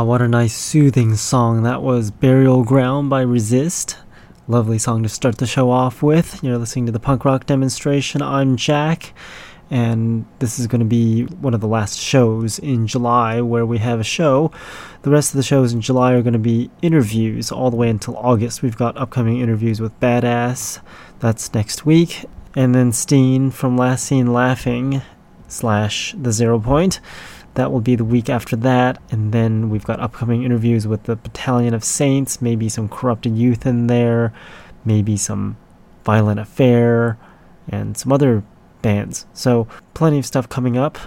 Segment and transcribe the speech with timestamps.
[0.00, 1.62] Ah, what a nice soothing song.
[1.64, 3.98] That was Burial Ground by Resist.
[4.48, 6.42] Lovely song to start the show off with.
[6.42, 8.22] You're listening to the punk rock demonstration.
[8.22, 9.12] I'm Jack,
[9.70, 13.76] and this is going to be one of the last shows in July where we
[13.76, 14.50] have a show.
[15.02, 17.90] The rest of the shows in July are going to be interviews all the way
[17.90, 18.62] until August.
[18.62, 20.80] We've got upcoming interviews with Badass,
[21.18, 22.24] that's next week,
[22.56, 25.02] and then Steen from Last Seen Laughing
[25.46, 27.00] slash The Zero Point.
[27.54, 31.16] That will be the week after that, and then we've got upcoming interviews with the
[31.16, 34.32] Battalion of Saints, maybe some Corrupted Youth in there,
[34.84, 35.56] maybe some
[36.04, 37.18] Violent Affair,
[37.68, 38.42] and some other
[38.82, 39.26] bands.
[39.34, 40.98] So, plenty of stuff coming up,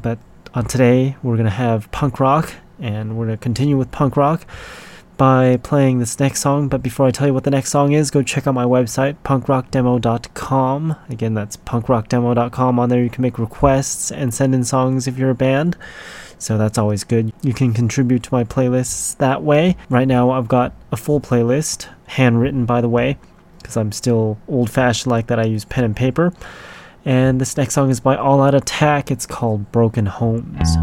[0.00, 0.18] but
[0.54, 4.16] on today, we're going to have punk rock, and we're going to continue with punk
[4.16, 4.46] rock
[5.18, 6.68] by playing this next song.
[6.68, 9.16] But before I tell you what the next song is, go check out my website,
[9.24, 10.96] punkrockdemo.com.
[11.10, 12.78] Again, that's punkrockdemo.com.
[12.78, 15.76] On there, you can make requests and send in songs if you're a band.
[16.38, 17.32] So that's always good.
[17.42, 19.76] You can contribute to my playlists that way.
[19.90, 23.18] Right now, I've got a full playlist, handwritten by the way,
[23.60, 25.40] because I'm still old fashioned like that.
[25.40, 26.32] I use pen and paper.
[27.04, 29.10] And this next song is by All Out Attack.
[29.10, 30.76] It's called Broken Homes.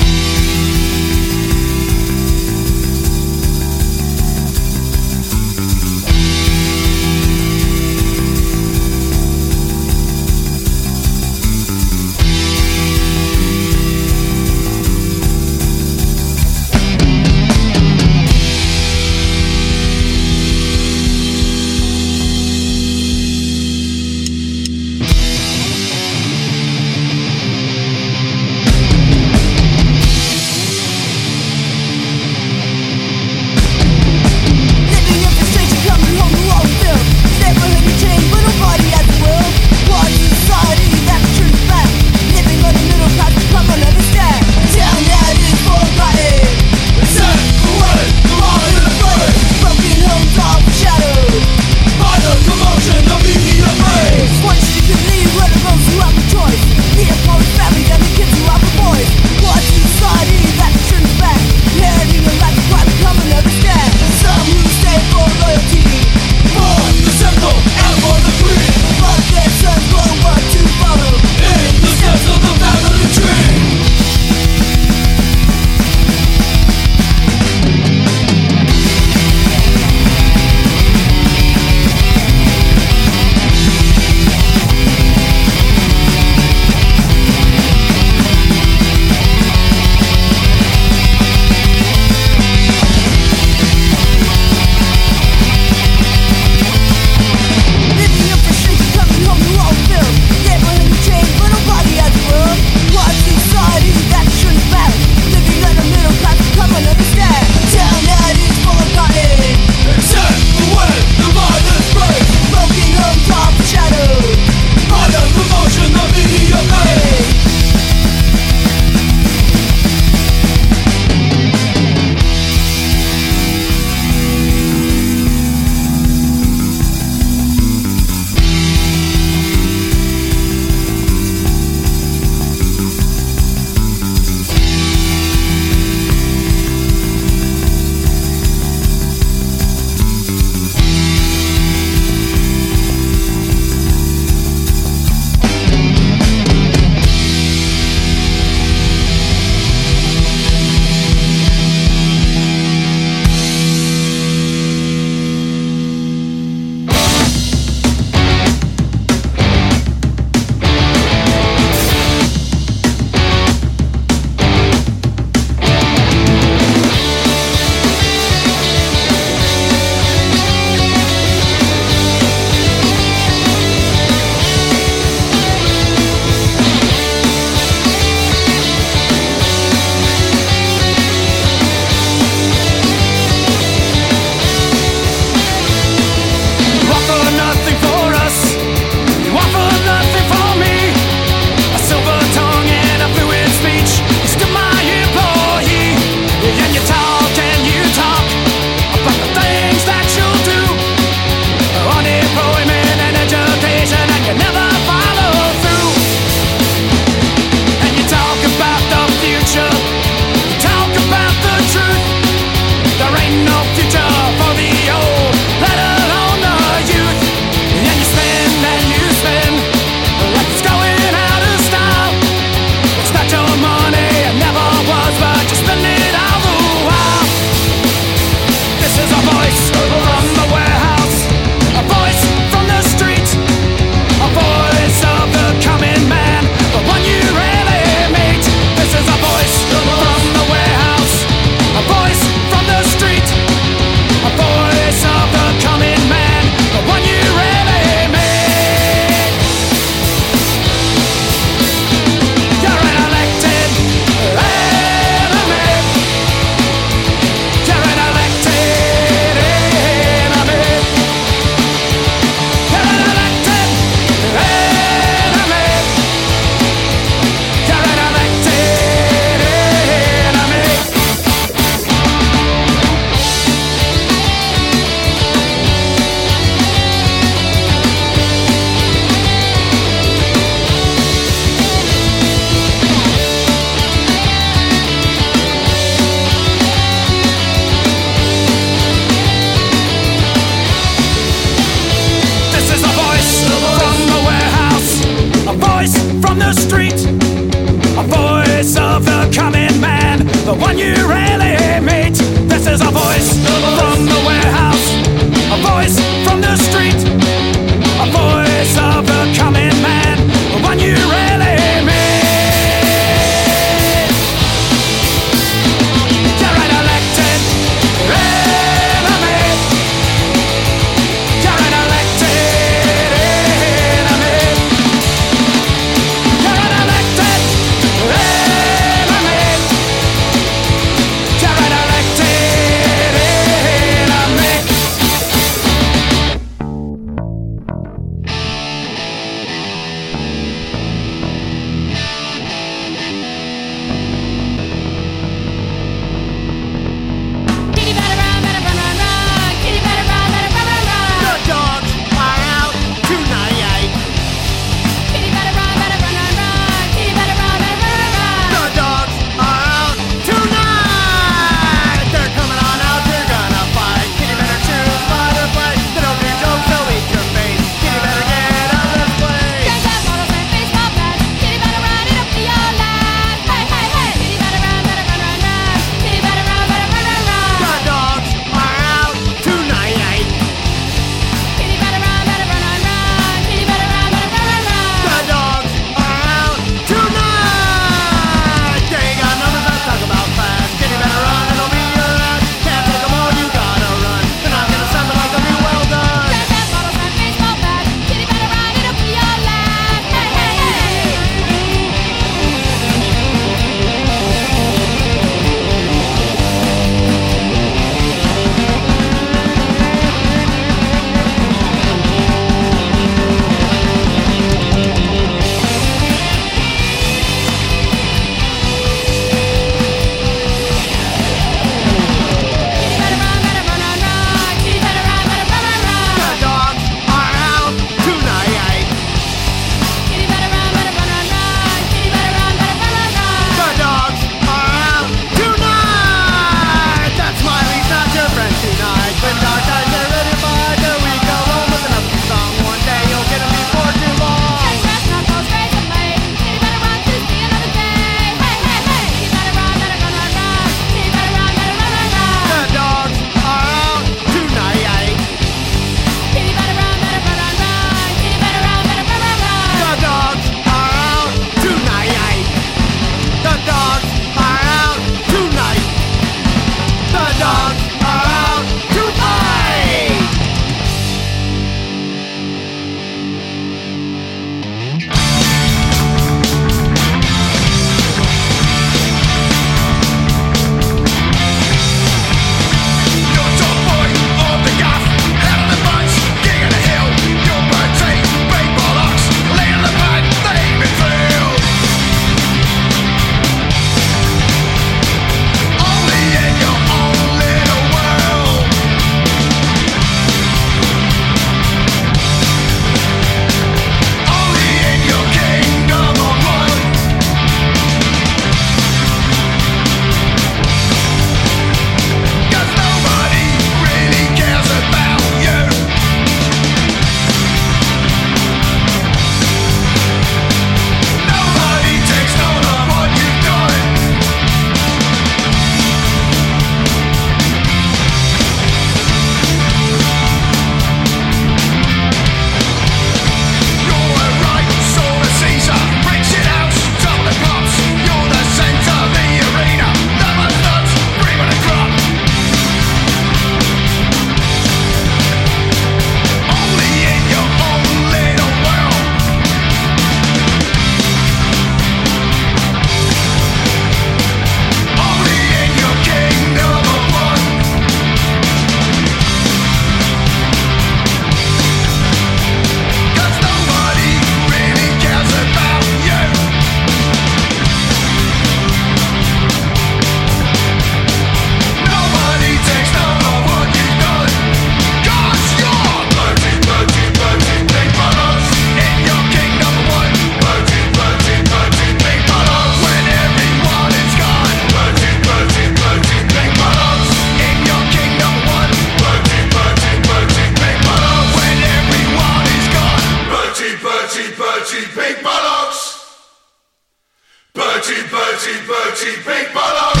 [597.81, 600.00] Bertie, Bertie, Bertie, big bollocks!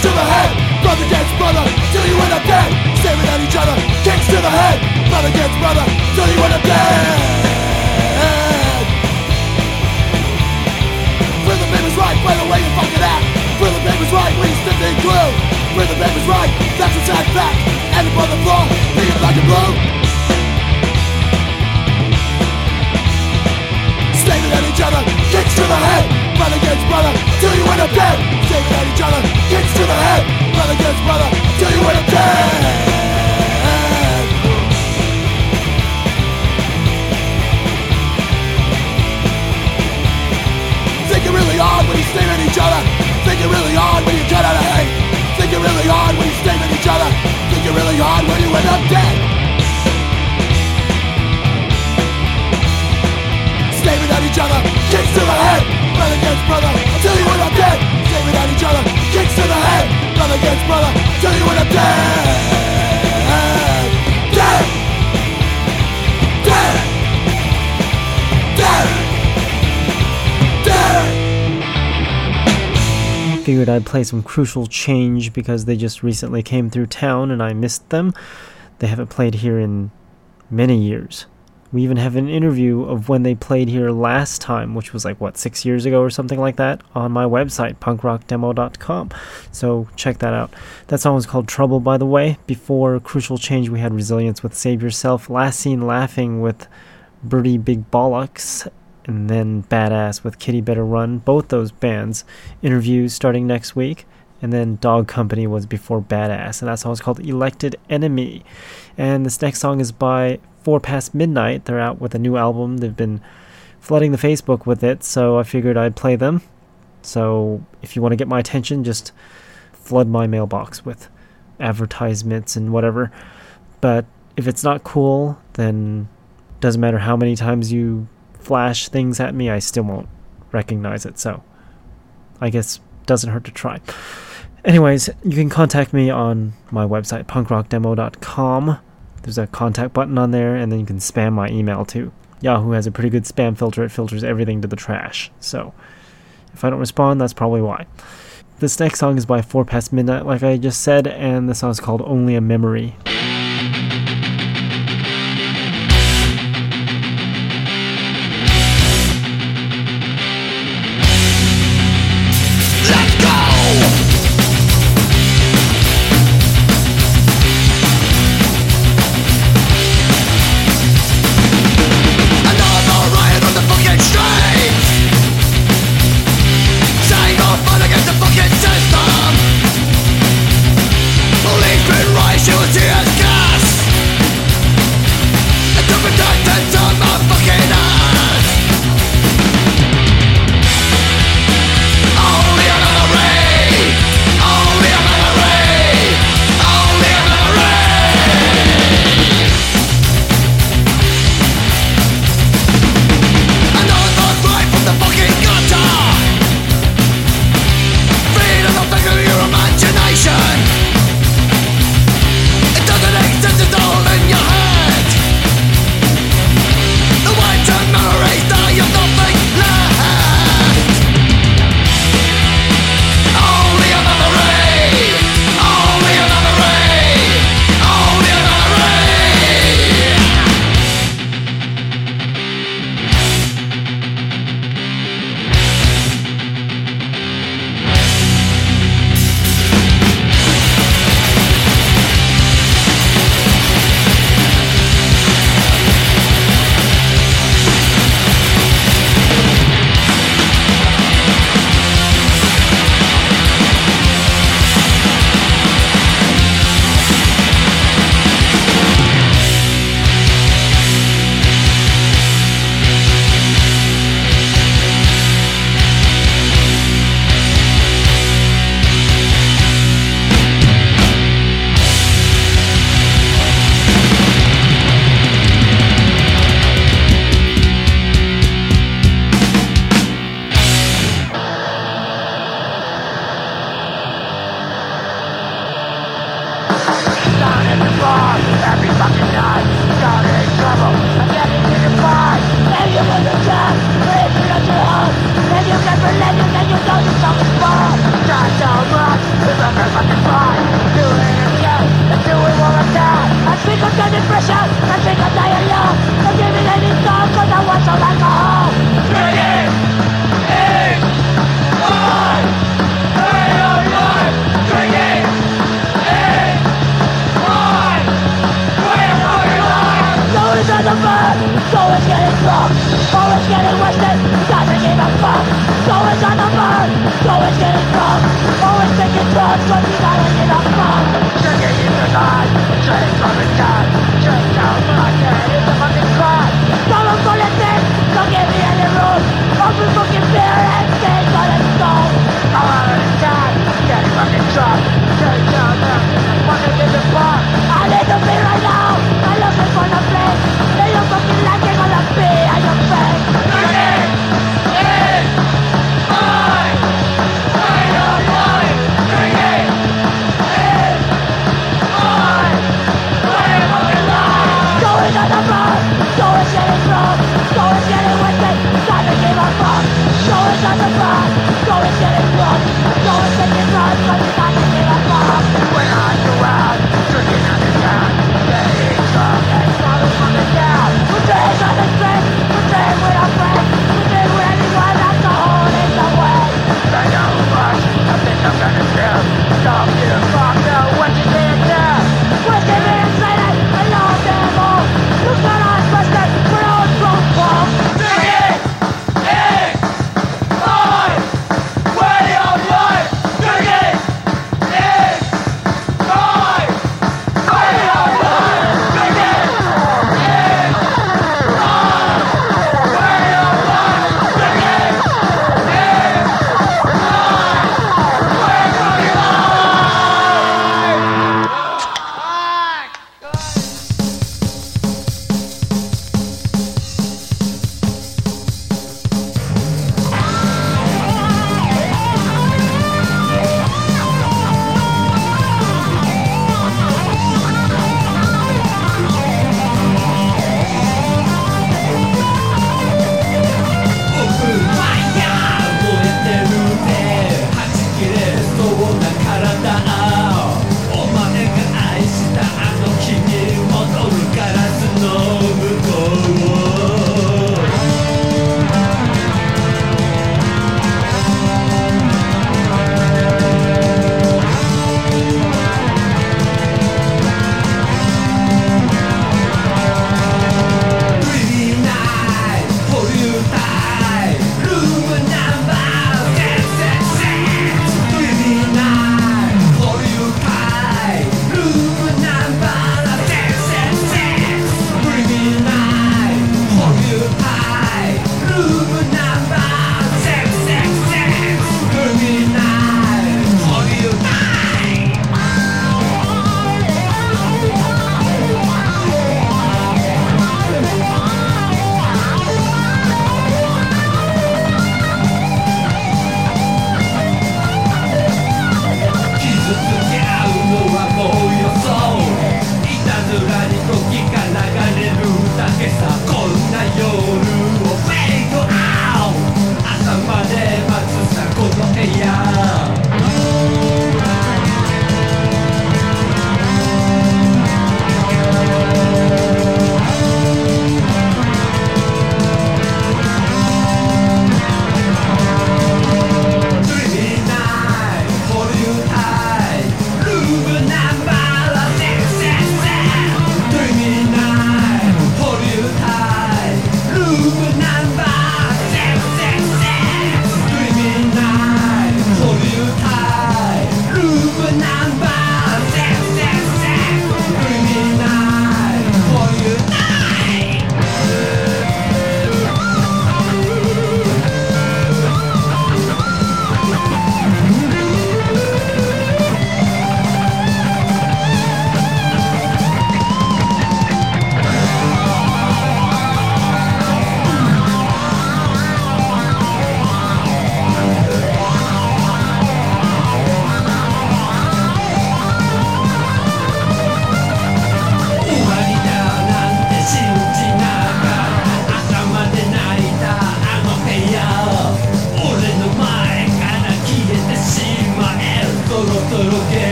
[0.00, 0.50] Kicks to the head.
[0.80, 1.60] Brother gets brother,
[1.92, 2.72] till you end up dead.
[3.04, 4.80] Staring at each other, kicks to the head.
[5.12, 5.84] Brother gets brother,
[6.16, 7.36] till you end up dead.
[11.50, 13.26] The paper's right, by the way you fucking act.
[13.60, 15.30] The paper's right, when you stick in glue.
[15.76, 17.60] The paper's right, that's a sad fact.
[18.00, 18.64] And upon the floor,
[18.96, 19.70] being black and blue.
[24.16, 26.29] Staring at each other, kicks to the head.
[26.40, 28.16] Brother gets brother, till you end up dead.
[28.48, 29.20] Staring at each other,
[29.52, 30.24] kicks to the head.
[30.56, 31.28] Brother gets brother,
[31.60, 32.80] till you end up dead.
[41.12, 42.80] Think you're really odd when you stare at each other.
[43.28, 44.88] Think you're really odd when you cut out a hate.
[45.36, 47.08] Think you're really odd when you stare at each other.
[47.52, 49.16] Think you're really odd when you end up dead.
[53.76, 55.79] Staring at each other, kicks to the head.
[56.00, 57.76] Brother against brother, until you end up dead.
[58.08, 58.80] Staring at each other,
[59.12, 59.84] kicks to the head.
[60.16, 60.88] Brother against brother,
[61.20, 62.40] till you end up dead.
[64.32, 64.64] Dead.
[66.48, 66.72] Dead.
[68.56, 68.88] Dead.
[70.64, 71.04] Dead.
[73.44, 77.52] figured I'd play some Crucial Change because they just recently came through town and I
[77.52, 78.14] missed them.
[78.78, 79.90] They haven't played here in
[80.50, 81.26] many years.
[81.72, 85.20] We even have an interview of when they played here last time, which was like,
[85.20, 89.10] what, six years ago or something like that, on my website, punkrockdemo.com.
[89.52, 90.52] So check that out.
[90.88, 92.38] That song was called Trouble, by the way.
[92.46, 96.66] Before Crucial Change, we had Resilience with Save Yourself, Last Seen Laughing with
[97.22, 98.66] Birdie Big Bollocks,
[99.04, 101.18] and then Badass with Kitty Better Run.
[101.18, 102.24] Both those bands
[102.62, 104.06] interviews starting next week.
[104.42, 108.42] And then Dog Company was before Badass, and that song is called Elected Enemy.
[108.96, 111.64] And this next song is by Four Past Midnight.
[111.64, 112.78] They're out with a new album.
[112.78, 113.20] They've been
[113.80, 116.42] flooding the Facebook with it, so I figured I'd play them.
[117.02, 119.12] So if you want to get my attention, just
[119.72, 121.08] flood my mailbox with
[121.58, 123.10] advertisements and whatever.
[123.80, 124.04] But
[124.36, 126.08] if it's not cool, then
[126.60, 128.06] doesn't matter how many times you
[128.38, 130.08] flash things at me, I still won't
[130.52, 131.18] recognize it.
[131.18, 131.42] So
[132.40, 133.80] I guess doesn't hurt to try.
[134.64, 138.78] Anyways, you can contact me on my website, punkrockdemo.com.
[139.22, 142.12] There's a contact button on there, and then you can spam my email too.
[142.40, 145.30] Yahoo has a pretty good spam filter, it filters everything to the trash.
[145.40, 145.74] So
[146.54, 147.86] if I don't respond, that's probably why.
[148.60, 151.70] This next song is by Four Past Midnight, like I just said, and the song
[151.70, 152.96] is called Only a Memory.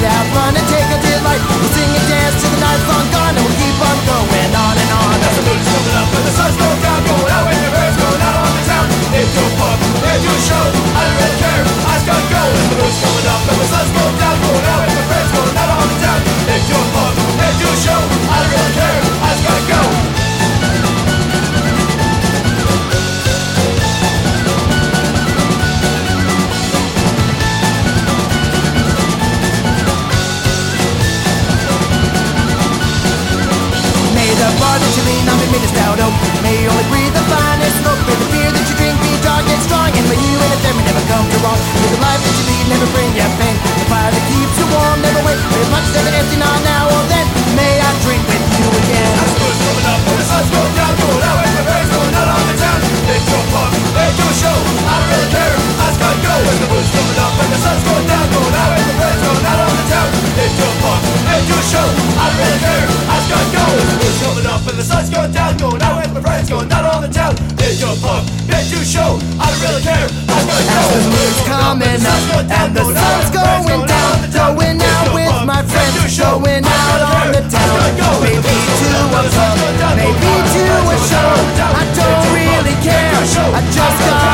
[0.00, 1.81] To have fun and take a delight.
[70.60, 70.92] Gotta.
[70.92, 74.14] The moon's coming up and the sun's going down.
[74.32, 77.96] Going out with my friends, going out on the town.
[78.20, 79.58] Maybe to a pub,
[79.96, 81.32] maybe to a show.
[81.62, 83.12] I don't really care.
[83.12, 84.31] I just gotta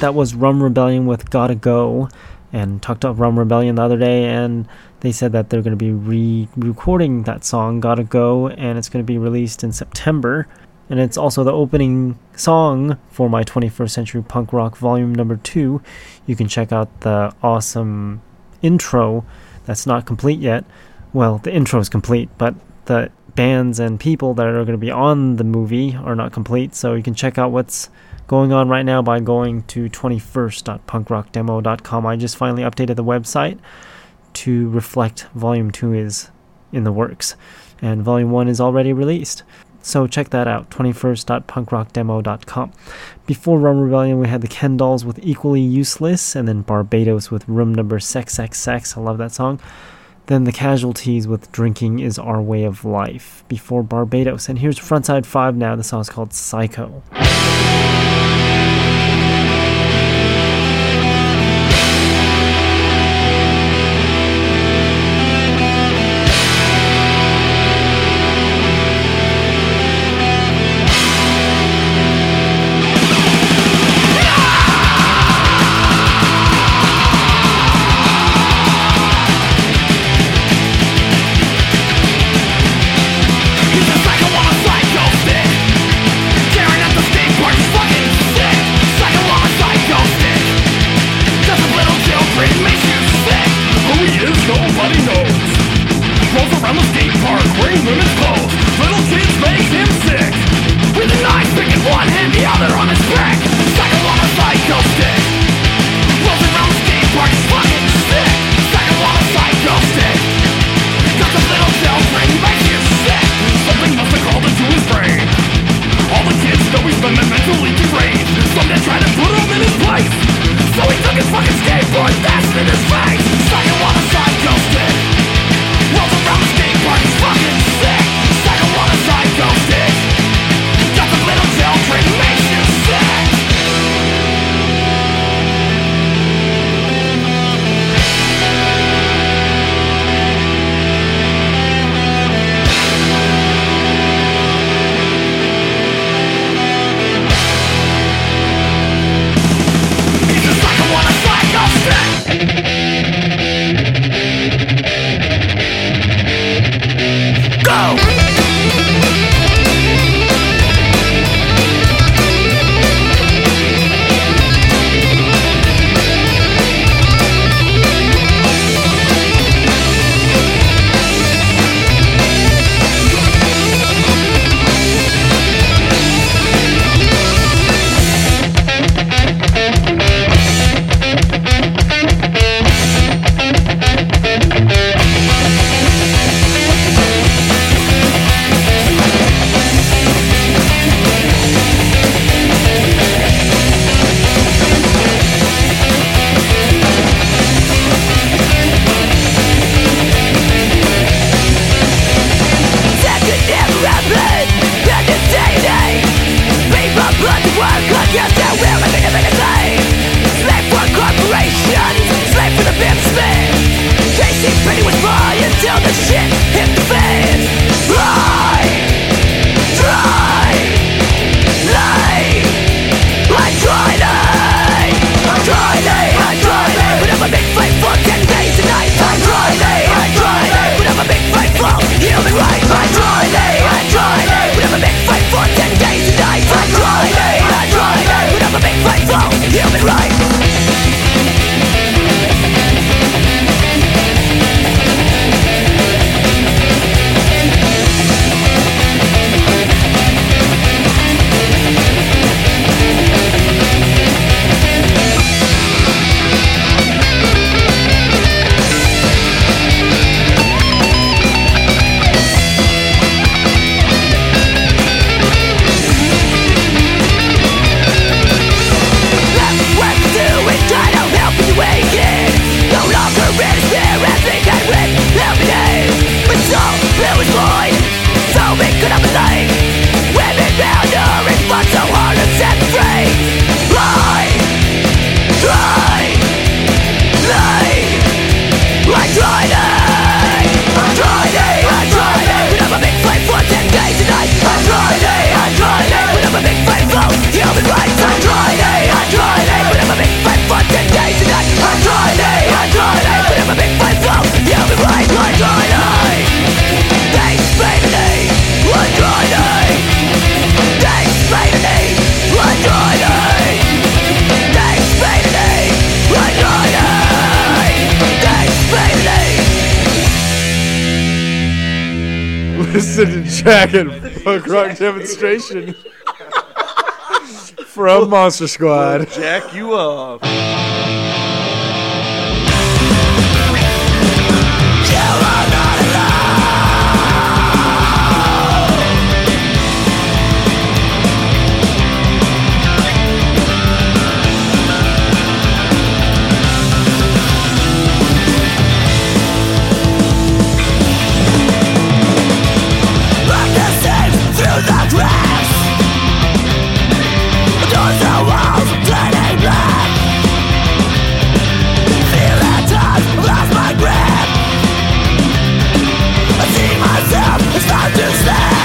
[0.00, 2.08] That was Rum Rebellion with Gotta Go.
[2.52, 4.68] And talked to Rum Rebellion the other day, and
[5.00, 8.88] they said that they're going to be re recording that song, Gotta Go, and it's
[8.88, 10.46] going to be released in September.
[10.88, 15.82] And it's also the opening song for my 21st Century Punk Rock Volume Number 2.
[16.26, 18.22] You can check out the awesome
[18.62, 19.24] intro
[19.64, 20.64] that's not complete yet.
[21.12, 22.54] Well, the intro is complete, but
[22.84, 26.74] the bands and people that are going to be on the movie are not complete.
[26.74, 27.88] So you can check out what's
[28.26, 32.06] going on right now by going to 21st.punkrockdemo.com.
[32.06, 33.60] I just finally updated the website
[34.32, 36.30] to reflect Volume 2 is
[36.72, 37.36] in the works,
[37.80, 39.42] and Volume 1 is already released.
[39.80, 42.72] So check that out, 21st.punkrockdemo.com.
[43.24, 47.48] Before Rum Rebellion, we had the Ken Dolls with Equally Useless, and then Barbados with
[47.48, 48.96] Room Number Sex Sex Sex.
[48.96, 49.60] I love that song.
[50.26, 54.48] Then the Casualties with Drinking is Our Way of Life before Barbados.
[54.48, 55.76] And here's Frontside 5 now.
[55.76, 57.02] The song's called Psycho.
[324.64, 325.74] And Demonstration
[327.66, 329.08] from Monster Squad.
[329.10, 330.22] Jack you up.
[367.96, 368.55] Does that.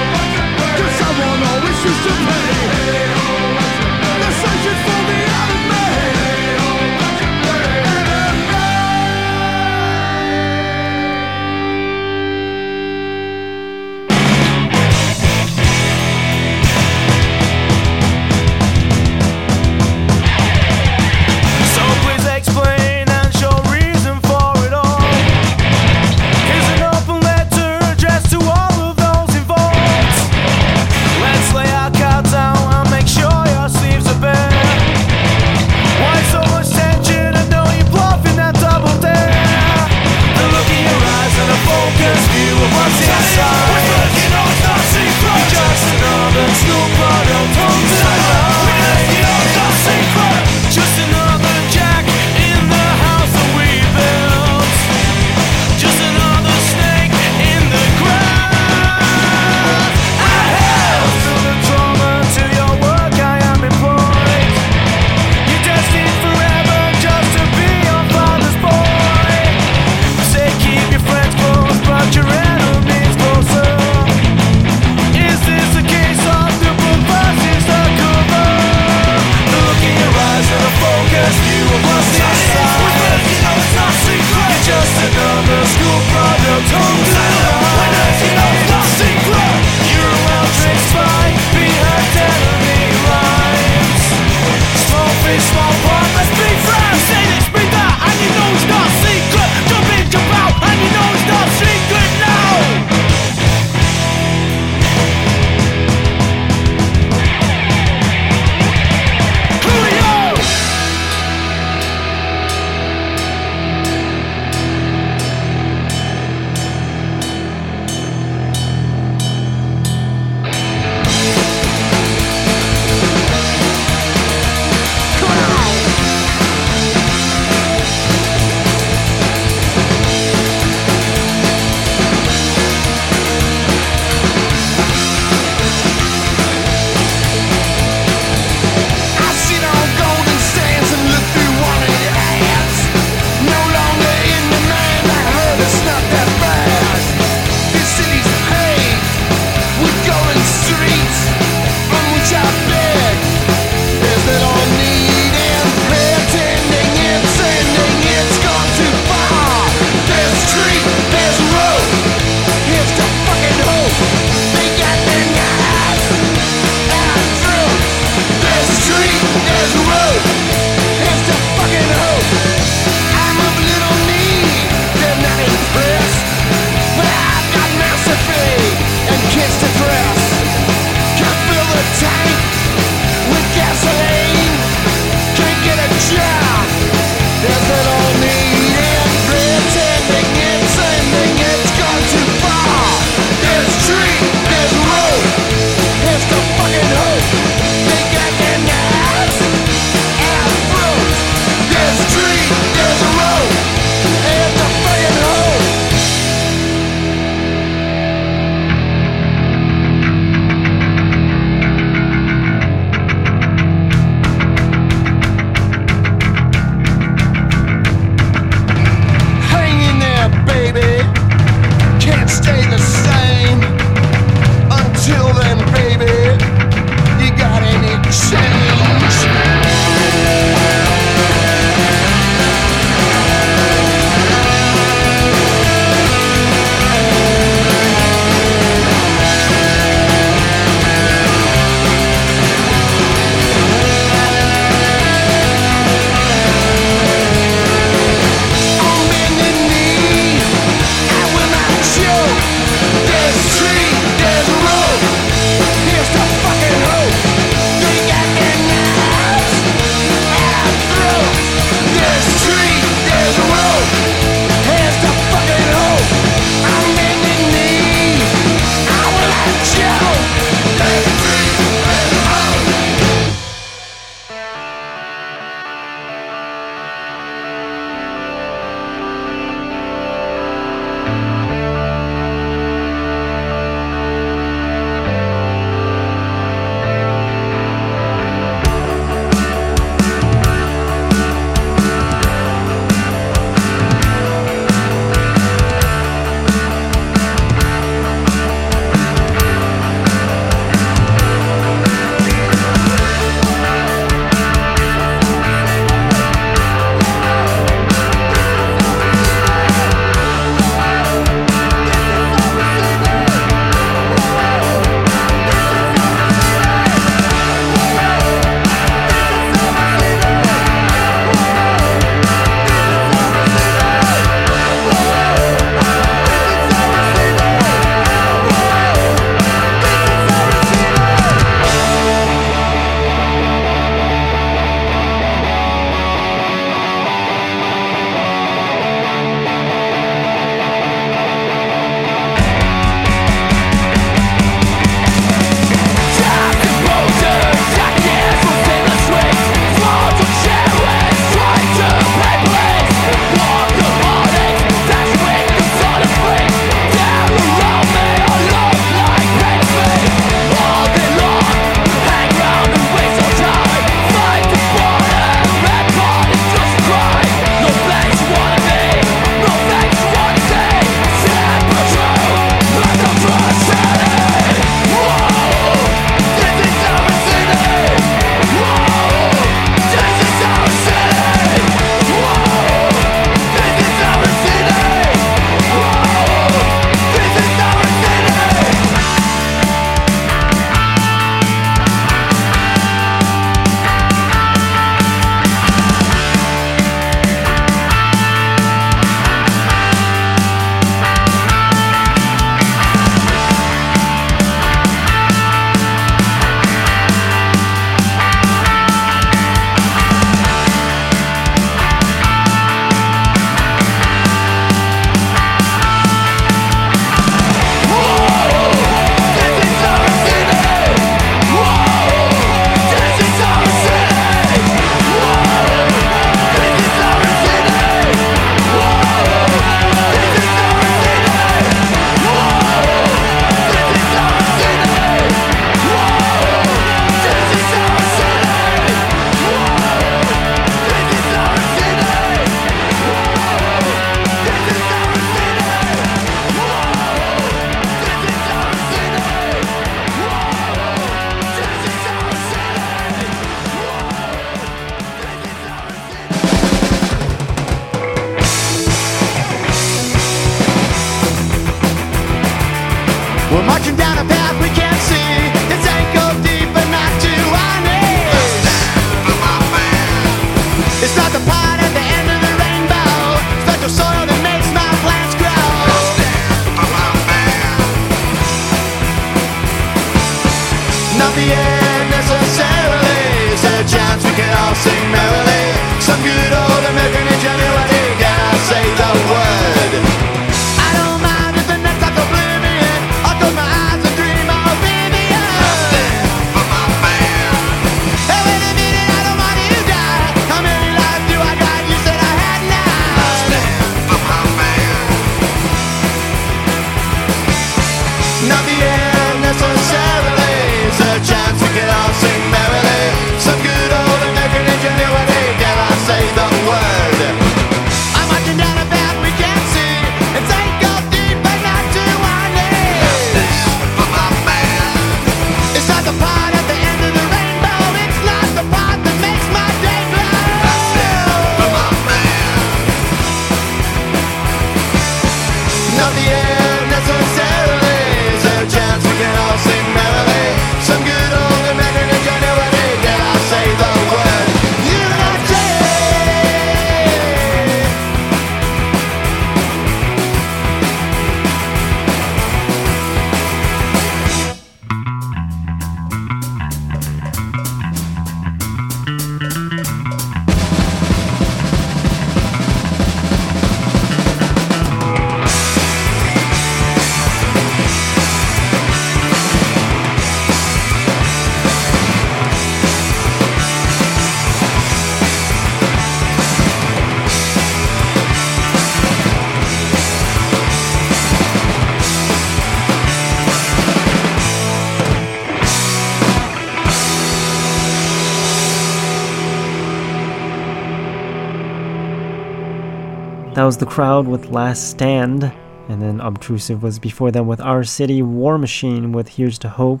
[593.84, 595.52] The Crowd with Last Stand.
[595.90, 600.00] And then Obtrusive was before them with Our City War Machine with Here's to Hope.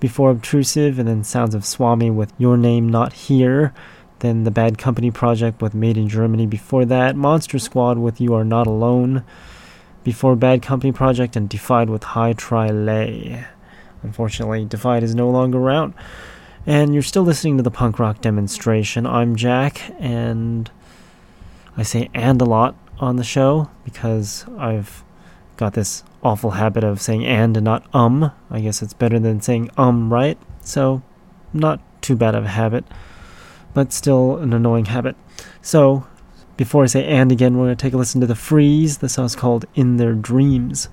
[0.00, 3.72] Before Obtrusive, and then Sounds of Swami with Your Name Not Here.
[4.18, 6.44] Then The Bad Company Project with Made in Germany.
[6.46, 9.24] Before that, Monster Squad with You Are Not Alone.
[10.04, 13.46] Before Bad Company Project and Defied with High Tri Lay.
[14.02, 15.94] Unfortunately, Defied is no longer around.
[16.66, 19.06] And you're still listening to the punk rock demonstration.
[19.06, 20.70] I'm Jack, and
[21.78, 25.04] I say and a lot on the show because I've
[25.56, 28.32] got this awful habit of saying and and not um.
[28.50, 30.38] I guess it's better than saying um, right?
[30.60, 31.02] So,
[31.52, 32.84] not too bad of a habit,
[33.74, 35.16] but still an annoying habit.
[35.62, 36.06] So,
[36.56, 38.98] before I say and again, we're going to take a listen to The Freeze.
[38.98, 40.88] The song's called In Their Dreams.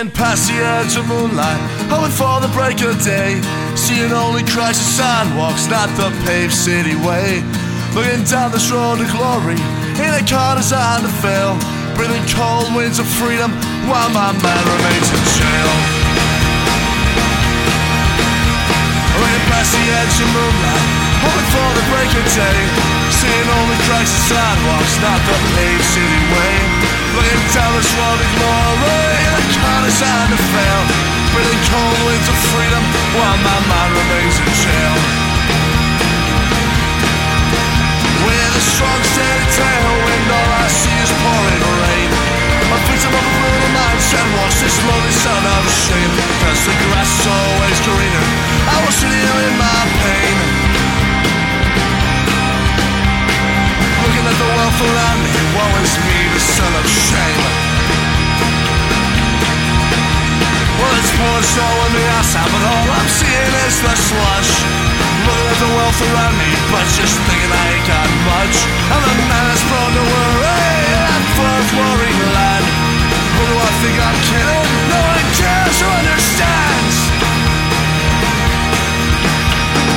[0.00, 1.60] Looking past the edge of moonlight,
[1.92, 3.36] hoping for the break of day.
[3.76, 7.44] Seeing only Christ's sidewalks, not the paved city way.
[7.92, 9.60] Looking down this road to glory,
[10.00, 11.52] in a car designed to fail.
[12.00, 13.52] Breathing cold winds of freedom
[13.92, 15.68] while my man remains in jail.
[19.52, 22.60] Past the edge of moonlight, hoping for the break of day.
[23.12, 26.54] Seeing only Christ's sidewalks, not the paved city way.
[27.14, 30.82] Looking down this to glory, in a car designed to fail.
[31.34, 32.84] Breathing cold winds of freedom
[33.14, 34.94] while my mind remains in jail.
[38.24, 42.10] With a strong steady tailwind, all I see is pouring rain.
[42.70, 46.12] A victim of a brutal mindset, watch this lonely son of shame.
[46.46, 48.26] Cause the grass is always greener.
[48.70, 50.69] I will sit here in my pain.
[54.20, 57.40] Looking at the wealth around me, woe is me, the son of shame.
[60.76, 64.52] Well, it's pouring snow on the outside, but all I'm seeing is the slush.
[65.24, 68.56] Looking at the wealth around me, but just thinking I ain't got much.
[68.92, 70.68] I'm a man that's prone to worry,
[71.00, 72.60] and full of worrying lad.
[72.60, 74.68] Who do I think I'm kidding?
[74.92, 76.96] No one cares or understands.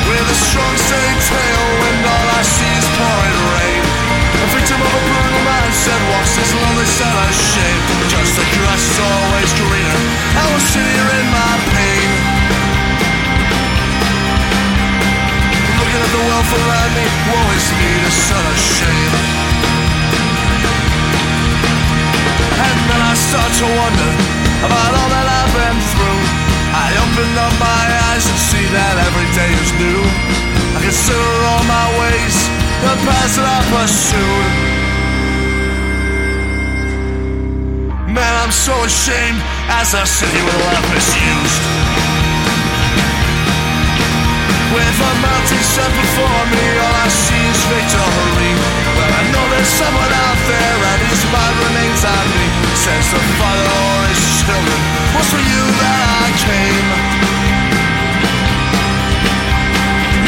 [0.07, 3.82] With a strong steady tailwind, all I see is pouring rain.
[4.63, 7.83] Victim of a brutal mindset walks this lonely side of shame.
[8.07, 9.99] Just the grass is always greener.
[10.39, 12.07] I will sit here in my pain.
[15.67, 19.13] Looking at the wealth around me, woe is me, the son of shame.
[22.63, 24.11] And then I start to wonder
[24.63, 26.23] about all that I've been through.
[26.71, 27.83] I open up my
[28.15, 29.99] eyes and see that every day is new.
[30.71, 32.47] I consider all my ways,
[32.83, 34.51] the paths that I pursued.
[38.11, 39.39] Man, I'm so ashamed
[39.71, 41.63] as I sit here with life misused.
[44.75, 48.51] With a mountain set before me, all I see is victory.
[48.99, 52.47] But I know there's someone out there, and his mind remains on me.
[52.75, 54.81] Says the father or his children,
[55.15, 57.32] was for you that I came.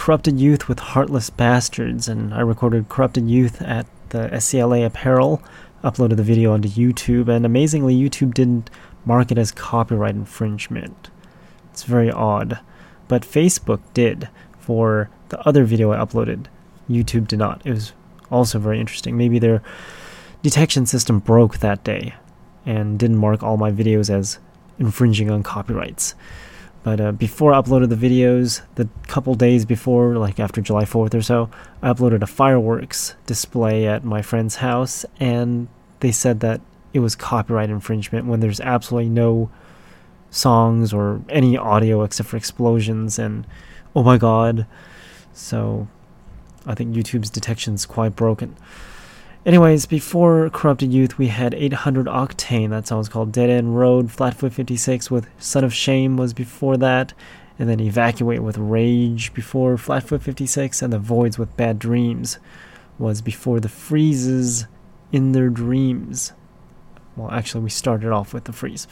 [0.00, 5.42] Corrupted Youth with Heartless Bastards, and I recorded Corrupted Youth at the SCLA Apparel,
[5.84, 8.70] uploaded the video onto YouTube, and amazingly, YouTube didn't
[9.04, 11.10] mark it as copyright infringement.
[11.70, 12.60] It's very odd.
[13.08, 16.46] But Facebook did for the other video I uploaded.
[16.88, 17.60] YouTube did not.
[17.66, 17.92] It was
[18.30, 19.18] also very interesting.
[19.18, 19.62] Maybe their
[20.42, 22.14] detection system broke that day
[22.64, 24.38] and didn't mark all my videos as
[24.78, 26.14] infringing on copyrights.
[26.82, 31.14] But uh, before I uploaded the videos, the couple days before, like after July 4th
[31.14, 31.50] or so,
[31.82, 35.68] I uploaded a fireworks display at my friend's house, and
[36.00, 36.62] they said that
[36.94, 39.50] it was copyright infringement when there's absolutely no
[40.30, 43.46] songs or any audio except for explosions and
[43.94, 44.66] oh my god.
[45.32, 45.88] So
[46.66, 48.56] I think YouTube's detection's quite broken.
[49.46, 52.68] Anyways, before Corrupted Youth, we had 800 Octane.
[52.70, 54.10] That song was called Dead End Road.
[54.10, 57.14] Flatfoot 56 with Son of Shame was before that.
[57.58, 60.82] And then Evacuate with Rage before Flatfoot 56.
[60.82, 62.38] And The Voids with Bad Dreams
[62.98, 64.66] was before The Freezes
[65.10, 66.34] in Their Dreams.
[67.16, 68.86] Well, actually, we started off with The Freeze.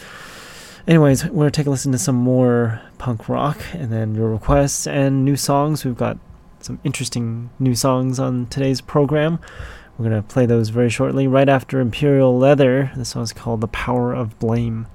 [0.87, 4.31] Anyways, we're going to take a listen to some more punk rock and then your
[4.31, 5.85] requests and new songs.
[5.85, 6.19] We've got
[6.61, 9.41] some interesting new songs on today's program.
[9.99, 12.93] We're going to play those very shortly, right after Imperial Leather.
[12.95, 14.87] This song is called The Power of Blame.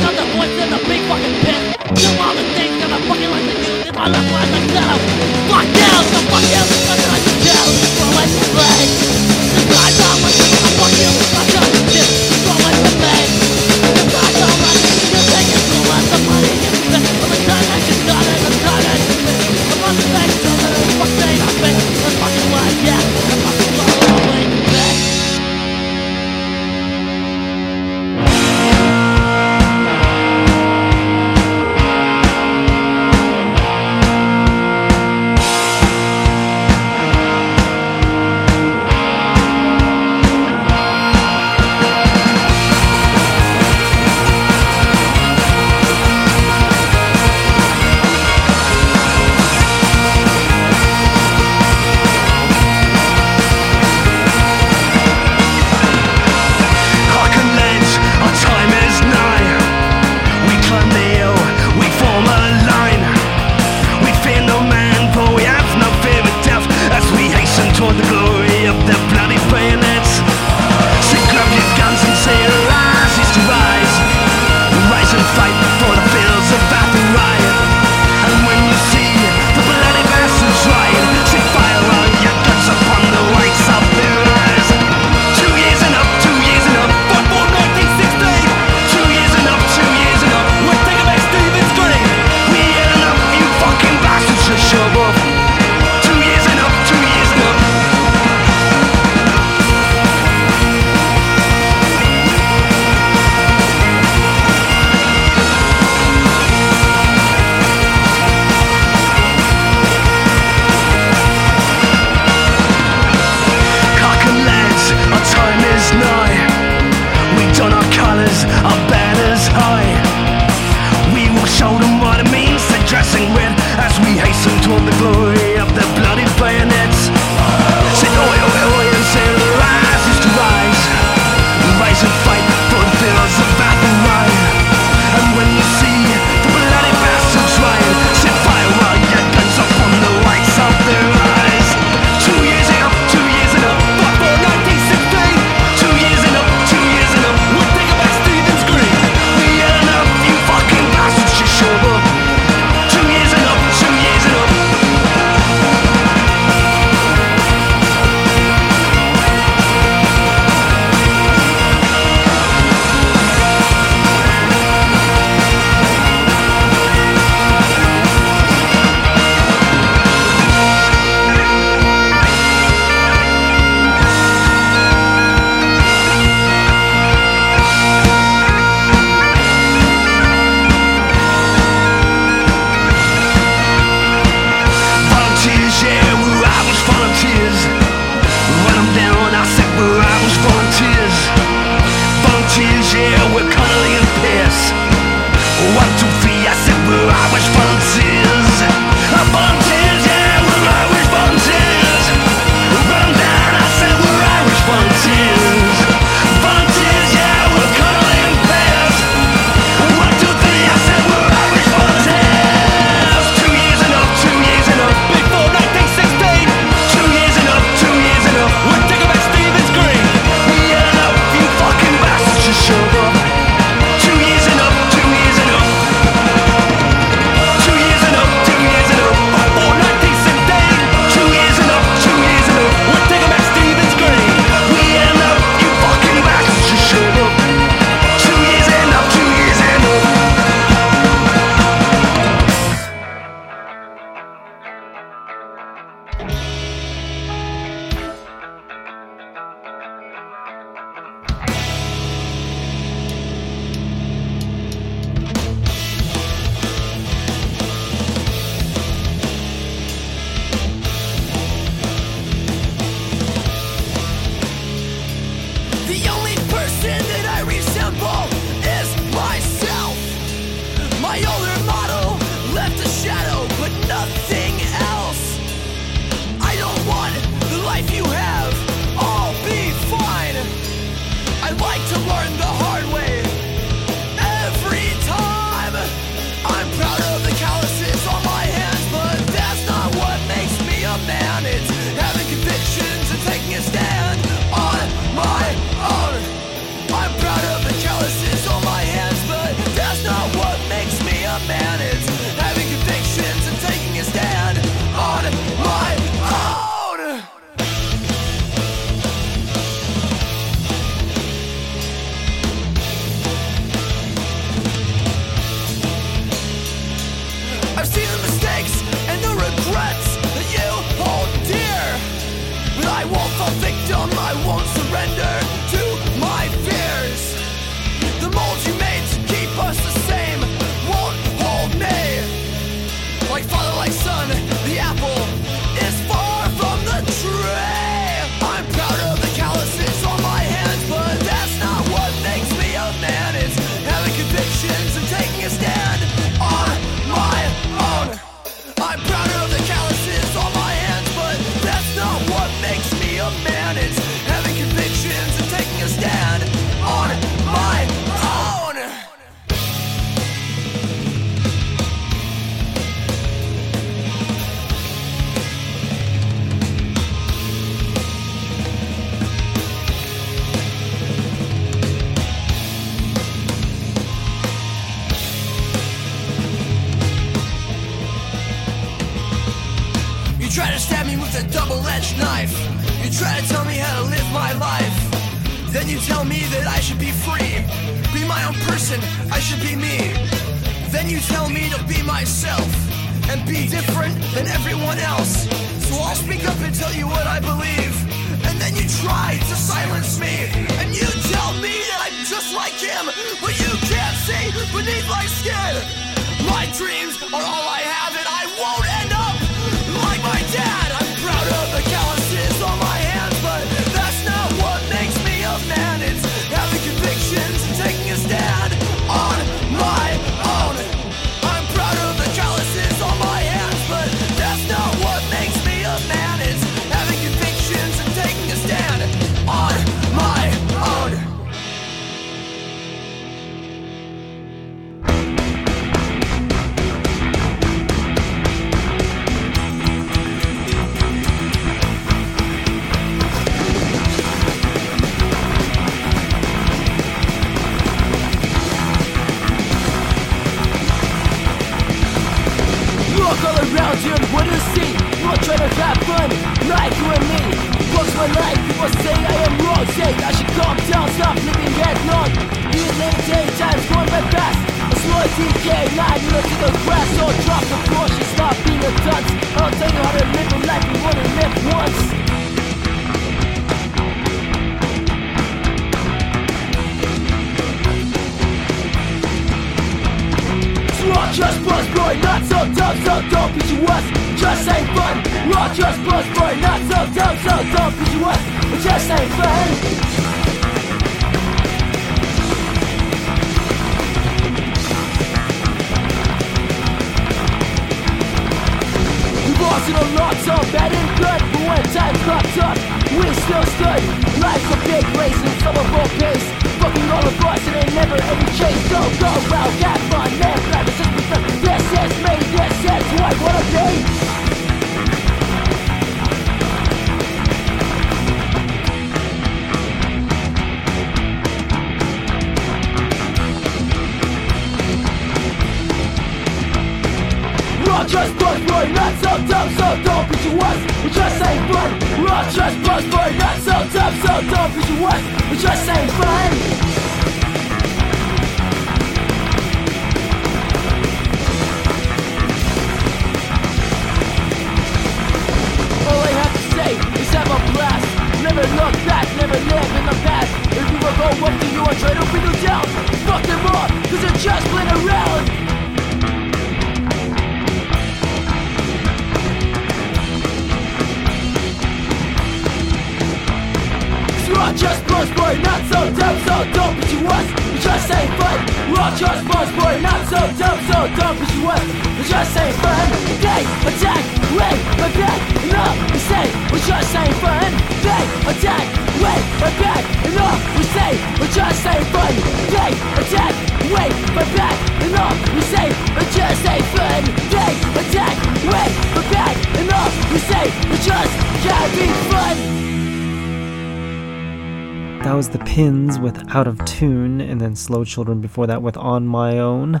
[596.54, 600.00] Out of Tune, and then Slow Children before that with On My Own.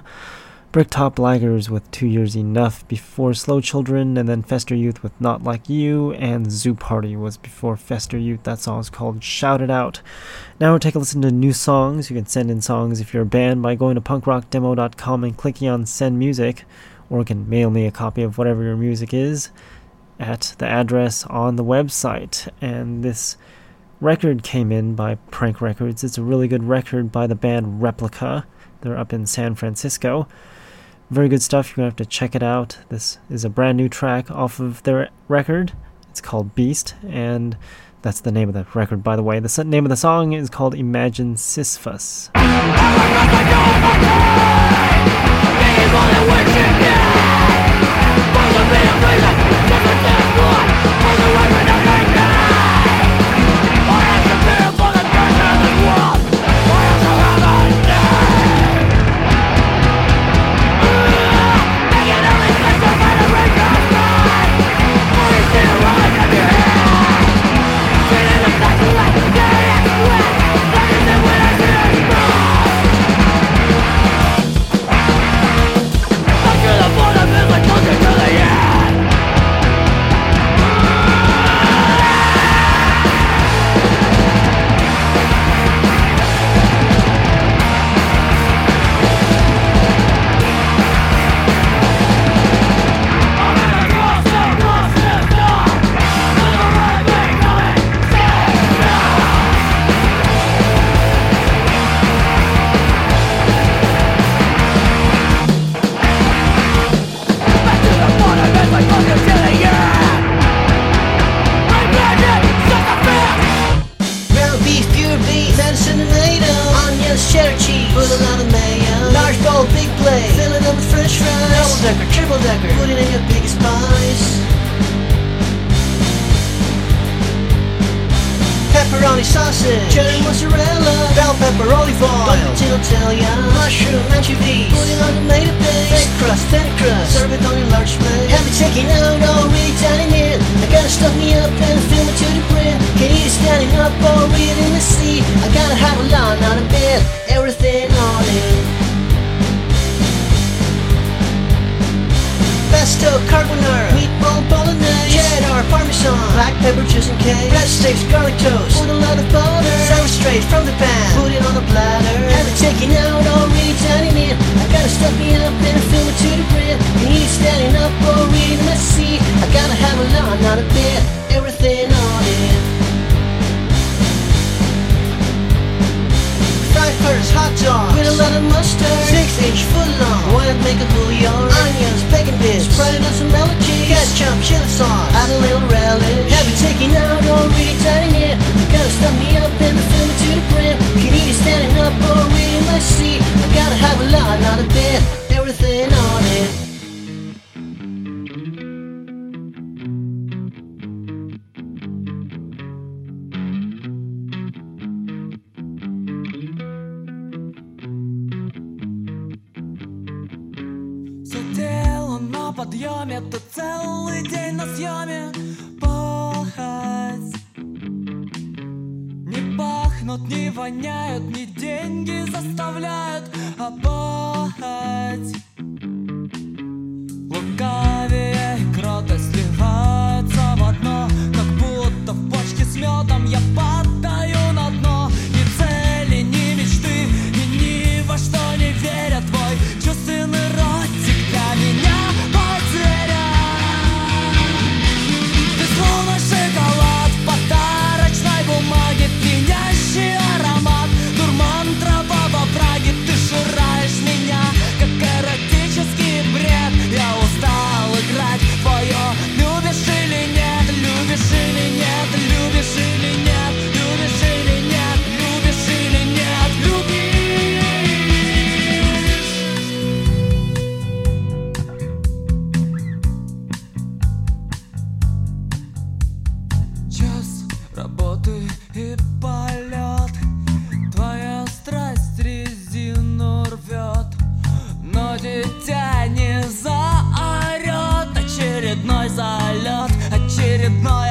[0.70, 5.42] Bricktop Laggers with Two Years Enough before Slow Children, and then Fester Youth with Not
[5.42, 8.44] Like You, and Zoo Party was before Fester Youth.
[8.44, 10.00] That song is called Shout It Out.
[10.60, 12.08] Now we'll take a listen to new songs.
[12.08, 15.68] You can send in songs if you're a band by going to punkrockdemo.com and clicking
[15.68, 16.64] on Send Music,
[17.10, 19.50] or you can mail me a copy of whatever your music is
[20.20, 22.48] at the address on the website.
[22.60, 23.36] And this
[24.04, 26.04] record came in by Prank Records.
[26.04, 28.46] It's a really good record by the band Replica.
[28.82, 30.28] They're up in San Francisco.
[31.08, 31.70] Very good stuff.
[31.70, 32.76] You're going to have to check it out.
[32.90, 35.72] This is a brand new track off of their record.
[36.10, 37.56] It's called Beast, and
[38.02, 39.40] that's the name of the record, by the way.
[39.40, 42.30] The name of the song is called Imagine Sisyphus.
[288.93, 291.02] Очередной залет, очередной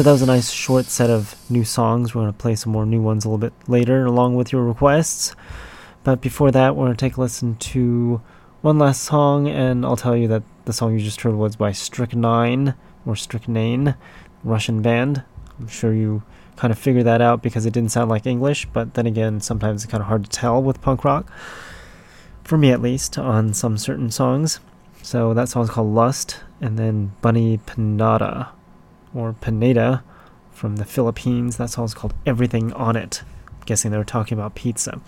[0.00, 2.14] So that was a nice short set of new songs.
[2.14, 4.64] We're going to play some more new ones a little bit later, along with your
[4.64, 5.36] requests.
[6.04, 8.22] But before that, we're going to take a listen to
[8.62, 11.72] one last song, and I'll tell you that the song you just heard was by
[11.72, 12.72] Strychnine,
[13.04, 13.94] or Strychnine,
[14.42, 15.22] Russian band.
[15.58, 16.22] I'm sure you
[16.56, 19.84] kind of figured that out because it didn't sound like English, but then again, sometimes
[19.84, 21.30] it's kind of hard to tell with punk rock.
[22.42, 24.60] For me, at least, on some certain songs.
[25.02, 28.52] So that song's called Lust, and then Bunny Panada
[29.14, 30.02] or Pineda
[30.52, 31.56] from the Philippines.
[31.56, 33.22] That song's called Everything on It.
[33.48, 35.00] I'm guessing they were talking about pizza.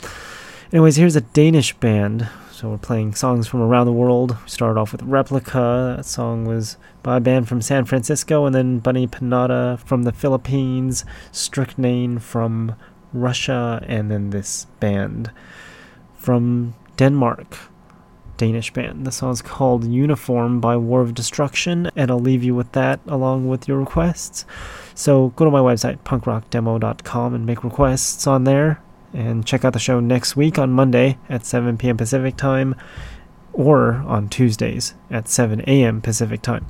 [0.72, 2.28] Anyways, here's a Danish band.
[2.50, 4.36] So we're playing songs from around the world.
[4.44, 5.94] We started off with Replica.
[5.96, 10.12] That song was by a band from San Francisco, and then Bunny Panada from the
[10.12, 12.76] Philippines, Strychnine from
[13.12, 15.30] Russia, and then this band
[16.14, 17.58] from Denmark.
[18.36, 19.06] Danish band.
[19.06, 23.48] The song's called Uniform by War of Destruction, and I'll leave you with that along
[23.48, 24.44] with your requests.
[24.94, 28.82] So go to my website, punkrockdemo.com, and make requests on there.
[29.14, 31.96] And check out the show next week on Monday at 7 p.m.
[31.98, 32.74] Pacific time
[33.52, 36.00] or on Tuesdays at 7 a.m.
[36.00, 36.66] Pacific time.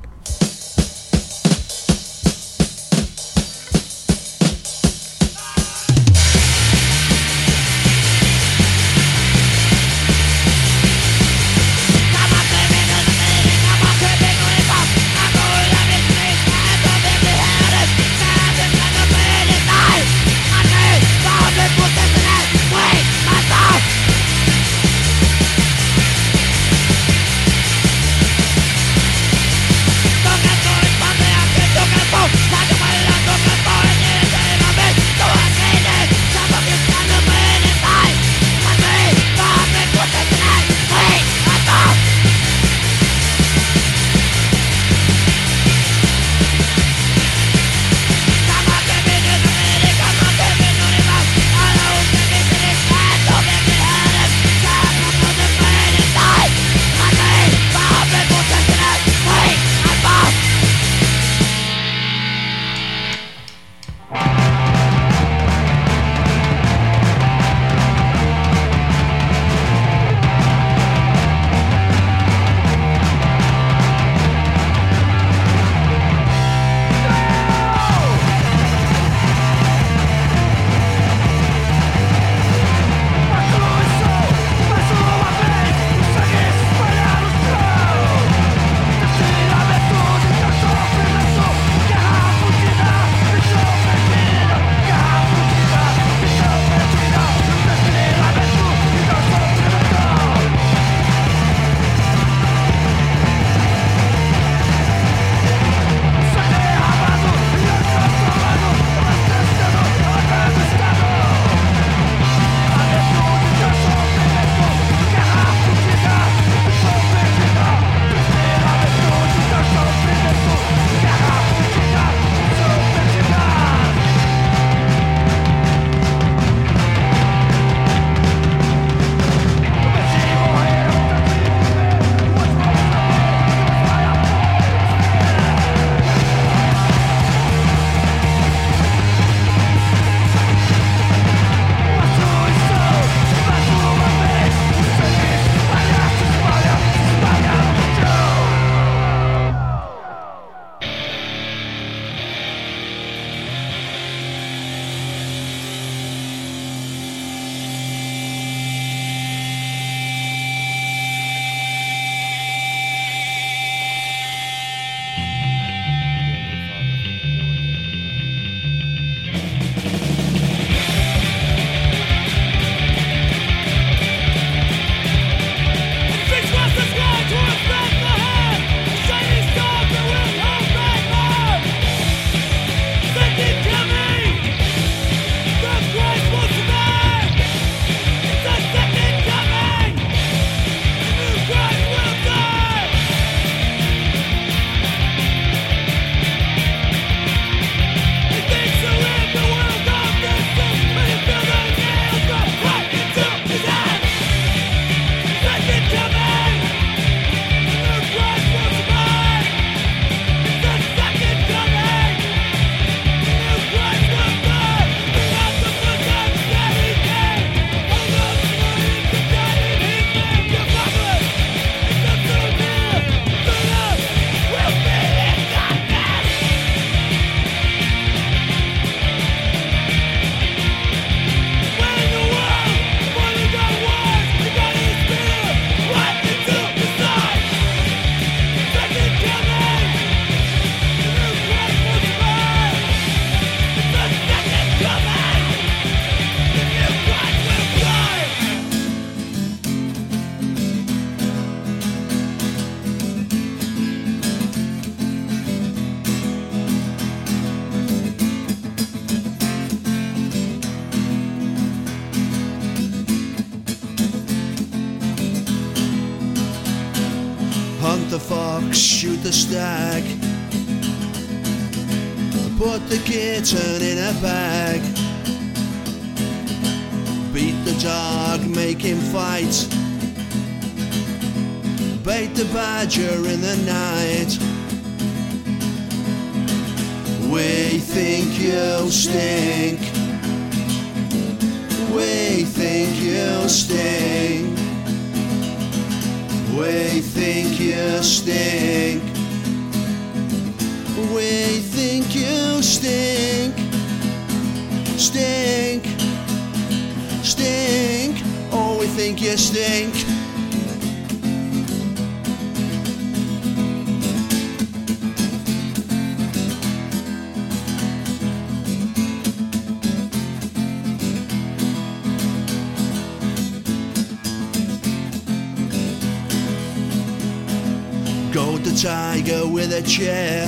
[328.72, 330.46] the tiger with a chair.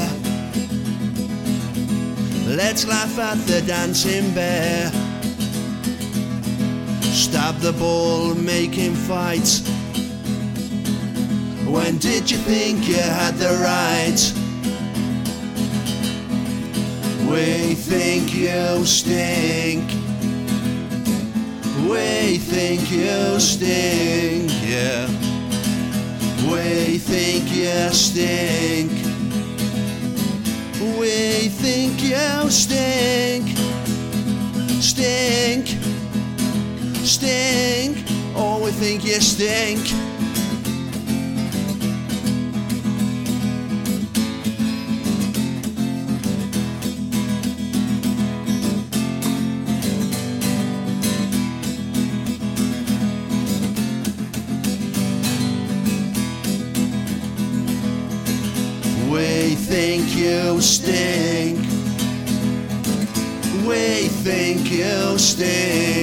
[2.46, 4.90] Let's laugh at the dancing bear.
[7.02, 9.48] Stab the bull, make him fight.
[11.68, 14.20] When did you think you had the right?
[17.30, 19.84] We think you stink.
[21.88, 25.33] We think you stink, yeah.
[26.50, 28.90] We think you stink.
[30.98, 33.48] We think you stink.
[34.82, 35.66] Stink.
[37.04, 38.04] Stink.
[38.36, 40.13] Oh, we think you stink.
[65.36, 65.93] stay.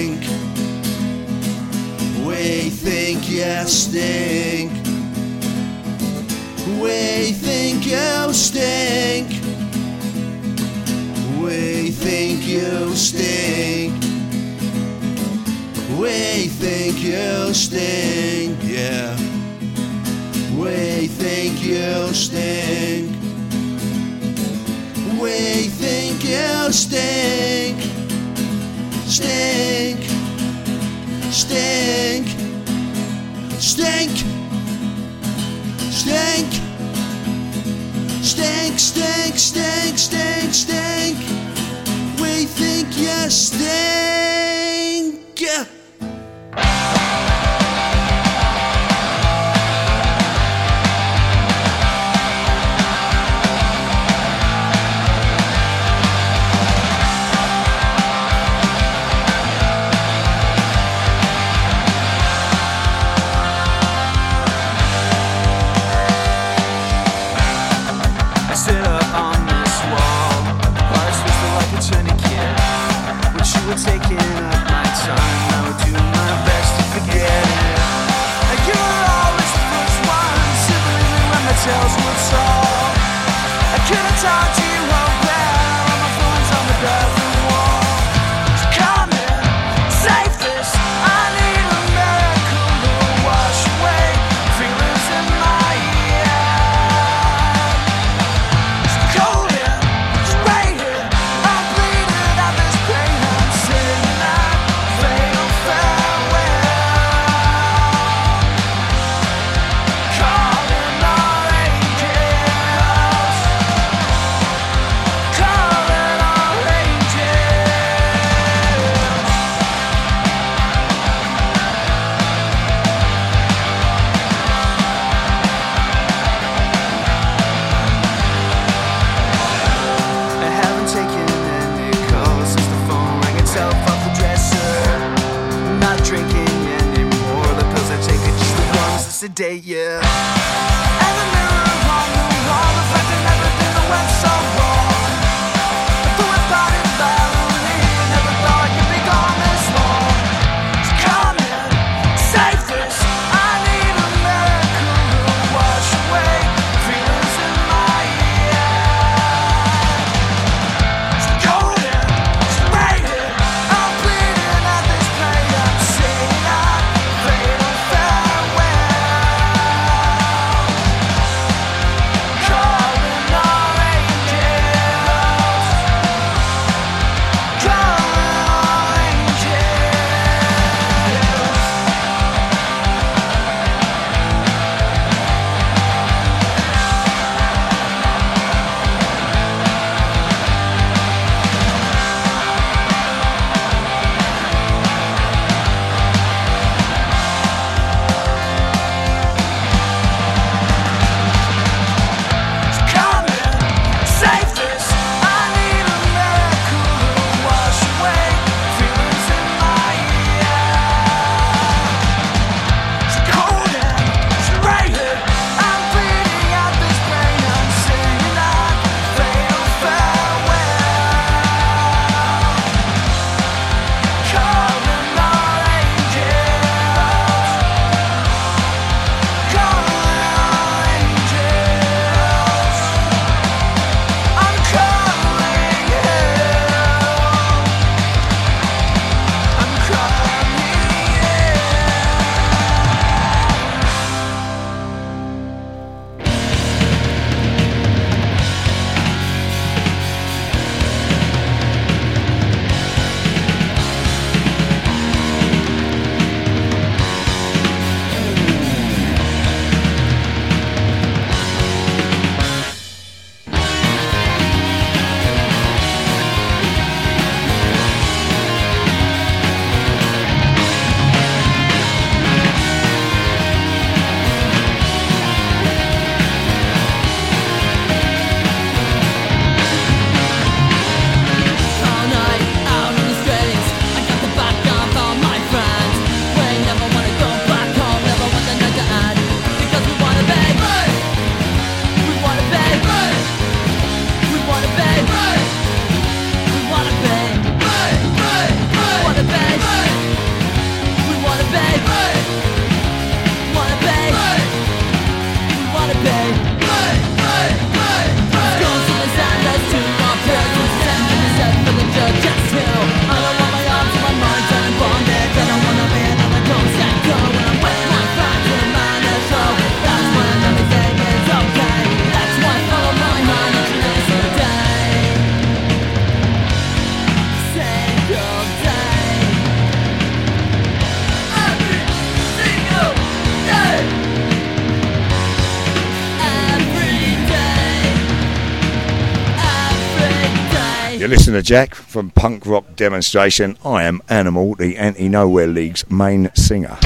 [341.32, 343.58] listener Jack from Punk Rock Demonstration.
[343.64, 346.78] I am Animal, the Anti Nowhere League's main singer.